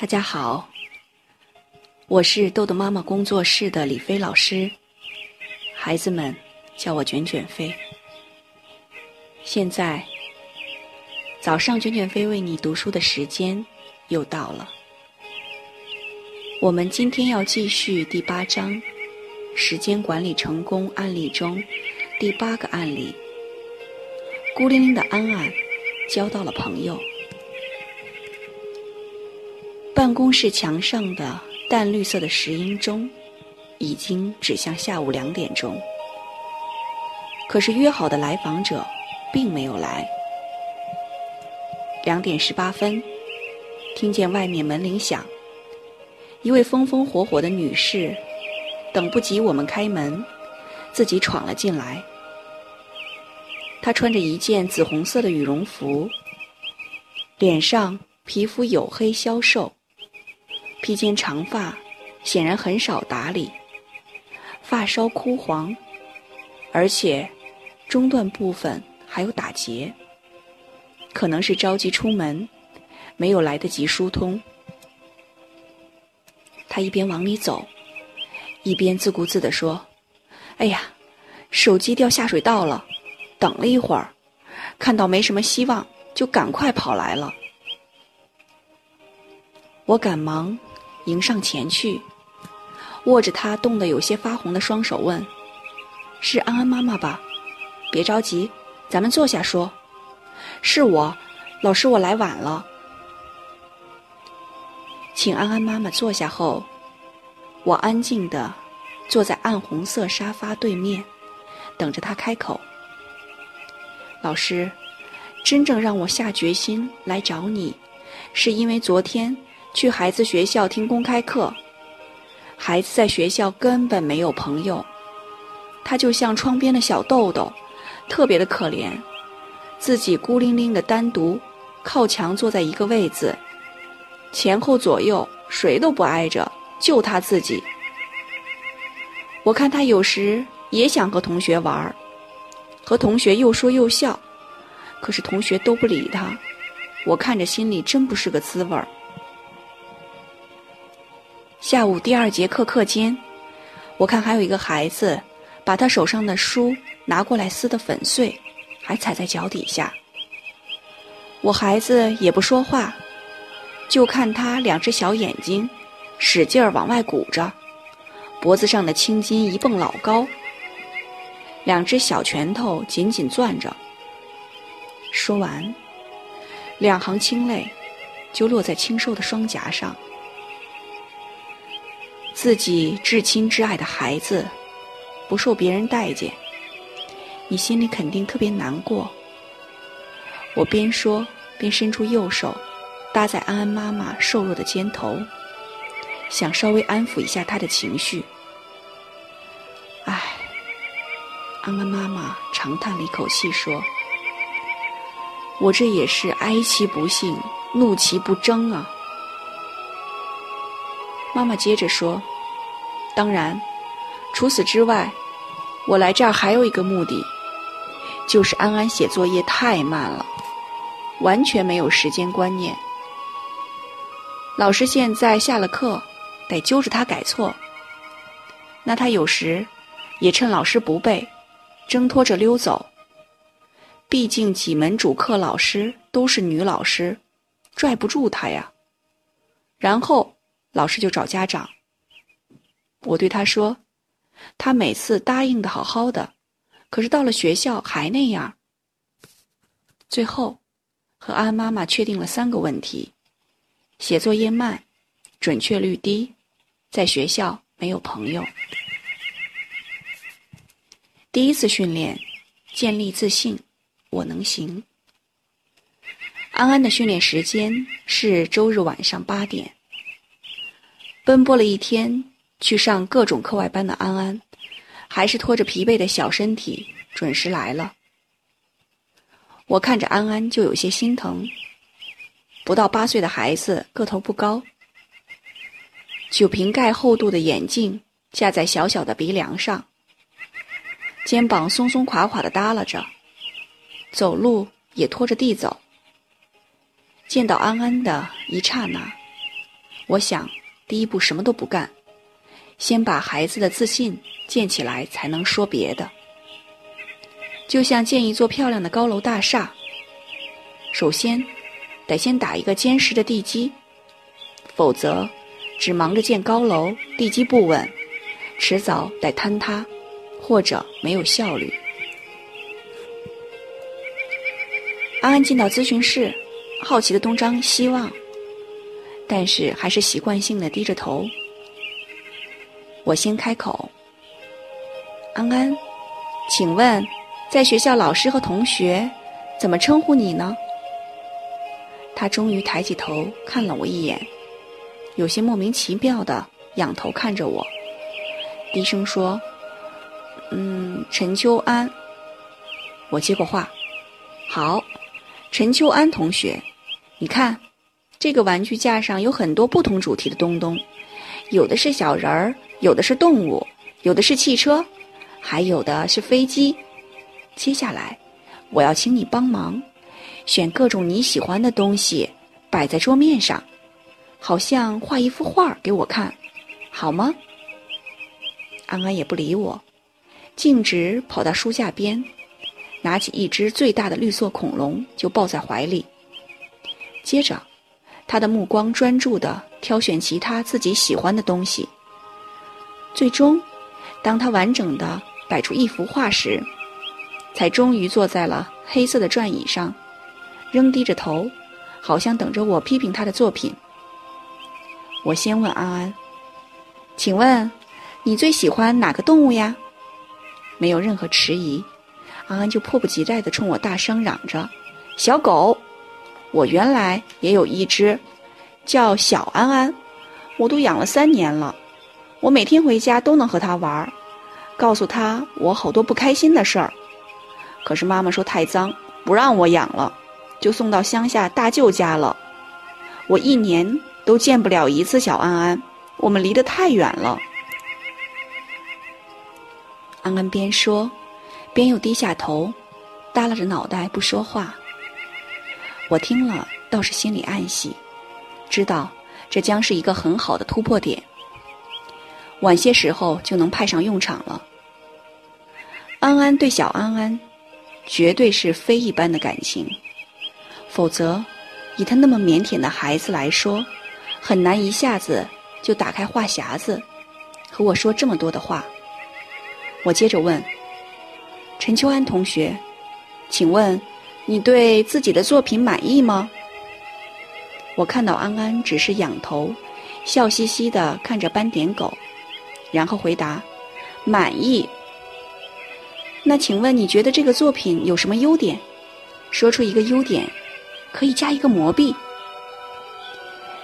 [0.00, 0.66] 大家好，
[2.08, 4.70] 我是豆豆妈妈工作室的李飞老师，
[5.76, 6.34] 孩子们
[6.74, 7.70] 叫我卷卷飞。
[9.44, 10.02] 现在
[11.42, 13.62] 早上卷卷飞为你读书的时间
[14.08, 14.66] 又到了，
[16.62, 18.80] 我们今天要继续第八章
[19.54, 21.62] 时间管理成功案例中
[22.18, 23.14] 第八个案例：
[24.56, 25.52] 孤零零的安安
[26.08, 26.98] 交到了朋友。
[30.00, 33.06] 办公室墙上的淡绿色的石英钟，
[33.76, 35.78] 已经指向下午两点钟。
[37.50, 38.82] 可是约好的来访者
[39.30, 40.08] 并没有来。
[42.02, 43.02] 两点十八分，
[43.94, 45.22] 听见外面门铃响，
[46.40, 48.16] 一位风风火火的女士，
[48.94, 50.24] 等不及我们开门，
[50.94, 52.02] 自己闯了进来。
[53.82, 56.08] 她穿着一件紫红色的羽绒服，
[57.38, 59.70] 脸上皮肤黝黑消瘦。
[60.82, 61.76] 披肩长发，
[62.24, 63.50] 显然很少打理，
[64.62, 65.76] 发梢枯黄，
[66.72, 67.28] 而且
[67.88, 69.92] 中段部分还有打结，
[71.12, 72.48] 可能是着急出门，
[73.16, 74.40] 没有来得及疏通。
[76.68, 77.66] 他一边往里走，
[78.62, 79.84] 一边自顾自地说
[80.58, 80.82] ：“哎呀，
[81.50, 82.84] 手机掉下水道了，
[83.38, 84.12] 等了一会儿，
[84.78, 87.34] 看到没什么希望，就赶快跑来了。”
[89.84, 90.56] 我赶忙。
[91.06, 92.00] 迎上前去，
[93.04, 95.26] 握着她冻得有些发红的双手，问
[96.20, 97.20] ：“是安安妈妈吧？
[97.90, 98.50] 别着急，
[98.88, 99.70] 咱们坐下说。
[100.62, 101.16] ”“是我，
[101.62, 102.66] 老师，我来晚了。”
[105.14, 106.62] 请安安妈妈坐下后，
[107.64, 108.52] 我安静的
[109.08, 111.04] 坐在暗红色沙发对面，
[111.76, 112.60] 等着她开口。
[114.22, 114.70] 老师，
[115.44, 117.74] 真正让我下决心来找你，
[118.32, 119.36] 是因为昨天。
[119.72, 121.52] 去孩子学校听公开课，
[122.56, 124.84] 孩子在学校根本没有朋友，
[125.84, 127.52] 他就像窗边的小豆豆，
[128.08, 128.90] 特别的可怜，
[129.78, 131.38] 自己孤零零的单独
[131.82, 133.36] 靠墙坐在一个位子，
[134.32, 136.50] 前后左右谁都不挨着，
[136.80, 137.62] 就他自己。
[139.42, 141.94] 我看他有时也想和同学玩
[142.84, 144.18] 和同学又说又笑，
[145.00, 146.36] 可是同学都不理他，
[147.06, 148.86] 我看着心里真不是个滋味儿。
[151.60, 153.14] 下午第二节课课间，
[153.98, 155.20] 我看还有一个孩子，
[155.62, 158.34] 把他手上的书拿过来撕得粉碎，
[158.82, 159.92] 还踩在脚底下。
[161.42, 162.94] 我孩子也不说话，
[163.90, 165.68] 就看他两只小眼睛
[166.18, 167.52] 使劲儿往外鼓着，
[168.40, 170.26] 脖子上的青筋一蹦老高，
[171.64, 173.76] 两只小拳头紧紧攥着。
[175.12, 175.74] 说完，
[176.78, 177.70] 两行清泪
[178.32, 179.94] 就落在清瘦的双颊上。
[182.40, 184.48] 自己至亲至爱的孩子
[185.28, 186.32] 不受别人待见，
[187.48, 189.10] 你心里肯定特别难过。
[190.54, 191.26] 我边说
[191.58, 192.56] 边伸出右手，
[193.12, 195.18] 搭在安安妈妈瘦弱的肩头，
[196.30, 198.24] 想稍微安抚一下她的情绪。
[200.06, 200.18] 唉，
[201.64, 203.84] 安安妈妈长叹了一口气说
[205.60, 207.36] ：“我这也是哀其不幸，
[207.74, 208.90] 怒其不争啊。”
[211.32, 212.20] 妈妈接着说
[213.14, 213.60] ：“当然，
[214.34, 215.10] 除此之外，
[215.86, 217.22] 我来这儿还有一个目的，
[218.28, 220.24] 就是安安写作业太慢了，
[221.20, 222.74] 完全没有时间观念。
[224.56, 226.02] 老师现在下了课，
[226.48, 227.54] 得揪着他改错。
[228.84, 229.66] 那他有时
[230.20, 231.26] 也趁老师不备，
[231.88, 232.86] 挣脱着溜走。
[234.08, 237.18] 毕竟几门主课老师都是女老师，
[237.74, 238.70] 拽不住他呀。
[239.78, 240.34] 然后。”
[240.72, 241.68] 老师就找家长。
[243.00, 243.76] 我对他说
[244.58, 246.34] ：“他每次答应的好好的，
[246.90, 248.56] 可是到了学校还那样。”
[250.08, 250.60] 最后，
[251.18, 253.12] 和安妈妈确定了三个问题：
[253.98, 254.82] 写作业慢，
[255.38, 256.34] 准确率低，
[256.90, 258.44] 在学校没有朋友。
[261.32, 262.18] 第一次训练，
[262.72, 263.58] 建立自信，
[264.10, 264.82] 我能行。
[266.50, 269.74] 安安的训练时间是周日晚上八点。
[271.24, 272.29] 奔波了一天
[272.60, 274.40] 去上各种课外班的安安，
[275.08, 277.94] 还是拖着疲惫的小身体准时来了。
[279.66, 281.48] 我看着安安就有些心疼。
[282.64, 284.62] 不到八岁的孩子个头不高，
[286.30, 288.00] 酒瓶盖厚度的眼镜
[288.32, 289.84] 架在小小的鼻梁上，
[291.24, 293.04] 肩膀松松垮垮的耷拉着，
[294.12, 295.80] 走路也拖着地走。
[297.26, 299.00] 见到安安的一刹那。
[300.06, 300.48] 我想，
[300.86, 301.88] 第一步什么都不干，
[302.80, 304.18] 先把孩子的自信
[304.48, 306.10] 建起来，才能说别的。
[307.68, 309.72] 就像建一座漂亮的高楼大厦，
[310.92, 311.40] 首先
[312.08, 313.70] 得先打一个坚实的地基，
[314.74, 315.28] 否则
[315.78, 317.88] 只忙着建高楼，地基不稳，
[318.58, 319.84] 迟早得坍塌，
[320.40, 321.72] 或者没有效率。
[325.22, 326.34] 安安进到咨询室，
[326.82, 328.10] 好奇的东张西望。
[329.28, 331.24] 但是还是习惯性的低着头。
[333.10, 333.90] 我先开口
[335.34, 335.76] ：“安安，
[336.48, 337.04] 请问，
[337.50, 339.10] 在学校老师和同学
[339.58, 340.56] 怎么称呼你呢？”
[342.14, 344.24] 他终于抬起头看了我一眼，
[345.16, 346.46] 有些莫名其妙的
[346.76, 347.66] 仰头看着我，
[348.72, 349.40] 低声说
[350.52, 351.90] ：“嗯，陈秋安。”
[353.10, 353.68] 我接过话
[354.48, 354.84] ：“好，
[355.50, 356.62] 陈秋安同学，
[357.18, 357.58] 你看。”
[358.20, 360.78] 这个玩具架上有很多不同主题的东东，
[361.50, 363.66] 有的是小人儿，有的是动物，
[364.02, 364.84] 有的是汽车，
[365.40, 366.74] 还有的是飞机。
[367.56, 368.16] 接下来，
[368.70, 369.82] 我要请你帮忙，
[370.46, 372.28] 选各种你喜欢的东西
[372.70, 373.62] 摆在桌面上，
[374.38, 376.32] 好像画一幅画给我看，
[376.90, 377.34] 好吗？
[378.86, 379.80] 安安也不理我，
[380.54, 382.24] 径直跑到书架边，
[383.02, 386.06] 拿起一只最大的绿色恐龙就抱在怀里，
[387.24, 387.60] 接着。
[388.26, 391.88] 他的目光专注地挑选其他自己喜欢的东西。
[393.14, 393.60] 最终，
[394.22, 396.62] 当他完整的摆出一幅画时，
[397.54, 399.92] 才终于坐在了黑色的转椅上，
[400.70, 401.50] 仍低着头，
[402.00, 403.74] 好像等着我批评他的作品。
[405.24, 406.14] 我先问安安
[407.16, 407.70] ：“请问，
[408.22, 409.74] 你最喜欢哪个动物呀？”
[410.78, 411.84] 没有任何迟疑，
[412.46, 414.68] 安安就迫不及待地冲我大声嚷着
[415.18, 415.76] ：“小狗！”
[416.52, 418.18] 我原来也有一只，
[418.84, 419.94] 叫小安安，
[420.56, 421.74] 我都养了三年了。
[422.40, 424.10] 我每天回家都能和它玩，
[424.76, 426.92] 告诉它我好多不开心的事儿。
[427.84, 428.92] 可是妈妈说太脏，
[429.24, 430.12] 不让我养了，
[430.60, 432.36] 就送到乡下大舅家了。
[433.26, 435.82] 我一年都见不了一次小安安，
[436.16, 437.38] 我们离得太远了。
[440.22, 441.10] 安安边说，
[441.72, 442.72] 边又低下头，
[443.32, 444.74] 耷拉着脑袋不说话。
[446.08, 447.94] 我听了，倒是心里暗喜，
[448.70, 449.10] 知道
[449.50, 451.22] 这将是一个很好的突破点，
[452.60, 454.62] 晚些时候就能派上用场了。
[456.20, 457.38] 安安对小安安，
[458.06, 459.86] 绝对是非一般的感情，
[460.88, 461.44] 否则，
[461.96, 463.84] 以他那么腼腆的孩子来说，
[464.40, 465.44] 很难一下子
[465.82, 467.02] 就打开话匣子，
[467.70, 468.84] 和我说这么多的话。
[470.04, 470.62] 我接着问
[471.78, 472.74] ：“陈秋安同学，
[473.48, 474.00] 请问？”
[474.46, 476.50] 你对自己的作品满意吗？
[477.96, 479.74] 我看到安安只是仰头，
[480.24, 482.12] 笑嘻嘻的看着斑点狗，
[482.90, 483.62] 然后回答
[484.24, 484.88] ：“满意。”
[486.42, 488.78] 那请问你觉得这个作品有什么优点？
[489.50, 490.48] 说出一个优点，
[491.12, 492.14] 可以加一个魔币。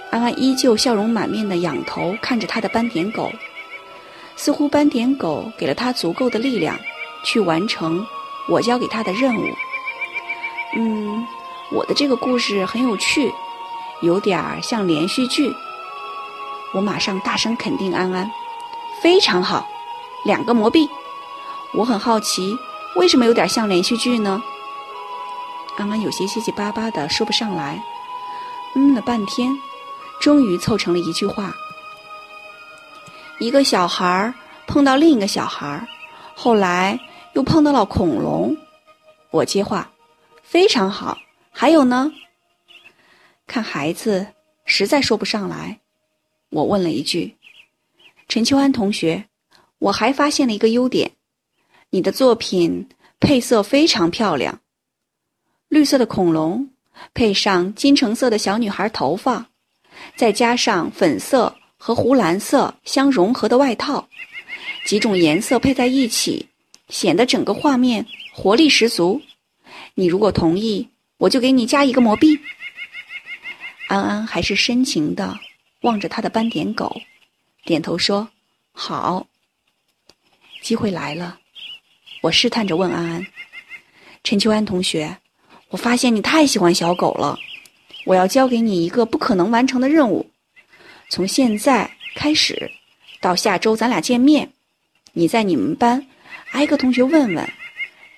[0.09, 3.29] 安安依旧笑容满面的仰头看着他的斑点狗，
[4.37, 6.79] 似乎斑点狗给了他足够的力量，
[7.25, 8.03] 去完成
[8.47, 9.45] 我交给他的任务。
[10.77, 11.23] 嗯，
[11.71, 13.31] 我的这个故事很有趣，
[14.01, 15.53] 有点儿像连续剧。
[16.73, 18.29] 我马上大声肯定安安，
[19.01, 19.67] 非常好，
[20.25, 20.87] 两个魔币。
[21.73, 22.57] 我很好奇，
[22.95, 24.41] 为什么有点像连续剧呢？
[25.77, 27.81] 安安有些结结巴巴的说不上来，
[28.75, 29.57] 嗯了半天，
[30.19, 31.53] 终于凑成了一句话：
[33.39, 34.33] 一个小孩儿
[34.65, 35.87] 碰到另一个小孩儿，
[36.35, 36.99] 后来
[37.33, 38.55] 又碰到了恐龙。
[39.31, 39.87] 我接话。
[40.41, 41.17] 非常好，
[41.51, 42.09] 还有呢？
[43.47, 44.27] 看孩子
[44.65, 45.79] 实在说不上来，
[46.49, 47.37] 我问了一句
[48.27, 49.25] ：“陈秋安同学，
[49.79, 51.13] 我还发现了一个优点，
[51.89, 52.89] 你的作品
[53.21, 54.59] 配色非常漂亮，
[55.69, 56.69] 绿色的恐龙
[57.13, 59.49] 配上金橙色的小女孩头发，
[60.17, 64.09] 再加上粉色和湖蓝色相融合的外套，
[64.85, 66.49] 几种颜色配在一起，
[66.89, 69.21] 显得整个画面活力十足。”
[69.95, 72.37] 你如果同意，我就给你加一个魔币。
[73.87, 75.37] 安安还是深情的
[75.81, 77.01] 望着他的斑点狗，
[77.63, 78.29] 点头说
[78.71, 79.25] ：“好。”
[80.61, 81.39] 机会来了，
[82.21, 83.25] 我试探着问安安
[84.23, 85.17] ：“陈秋安同学，
[85.69, 87.37] 我发现你太喜欢小狗了，
[88.05, 90.29] 我要交给你一个不可能完成的任务。
[91.09, 92.71] 从现在开始，
[93.21, 94.51] 到下周咱俩见面，
[95.13, 96.05] 你在你们班
[96.51, 97.49] 挨个同学问问，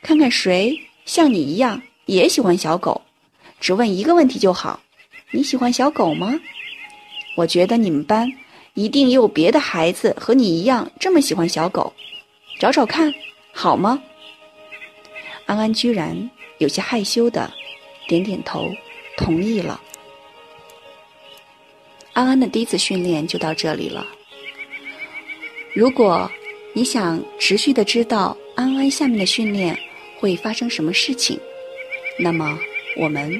[0.01, 3.01] 看看谁。”像你一样也喜欢小狗，
[3.59, 4.79] 只问一个问题就好：
[5.31, 6.39] 你喜欢小狗吗？
[7.35, 8.27] 我觉得你们班
[8.73, 11.93] 一定也有别的孩子和你一样这么喜欢小狗，
[12.59, 13.13] 找找看，
[13.51, 14.01] 好吗？
[15.45, 17.51] 安安居然有些害羞的
[18.07, 18.69] 点点头，
[19.17, 19.79] 同意了。
[22.13, 24.05] 安安的第一次训练就到这里了。
[25.73, 26.29] 如果
[26.73, 29.77] 你想持续的知道安安下面的训练
[30.19, 31.39] 会发生什么事情，
[32.17, 32.57] 那么
[32.97, 33.39] 我们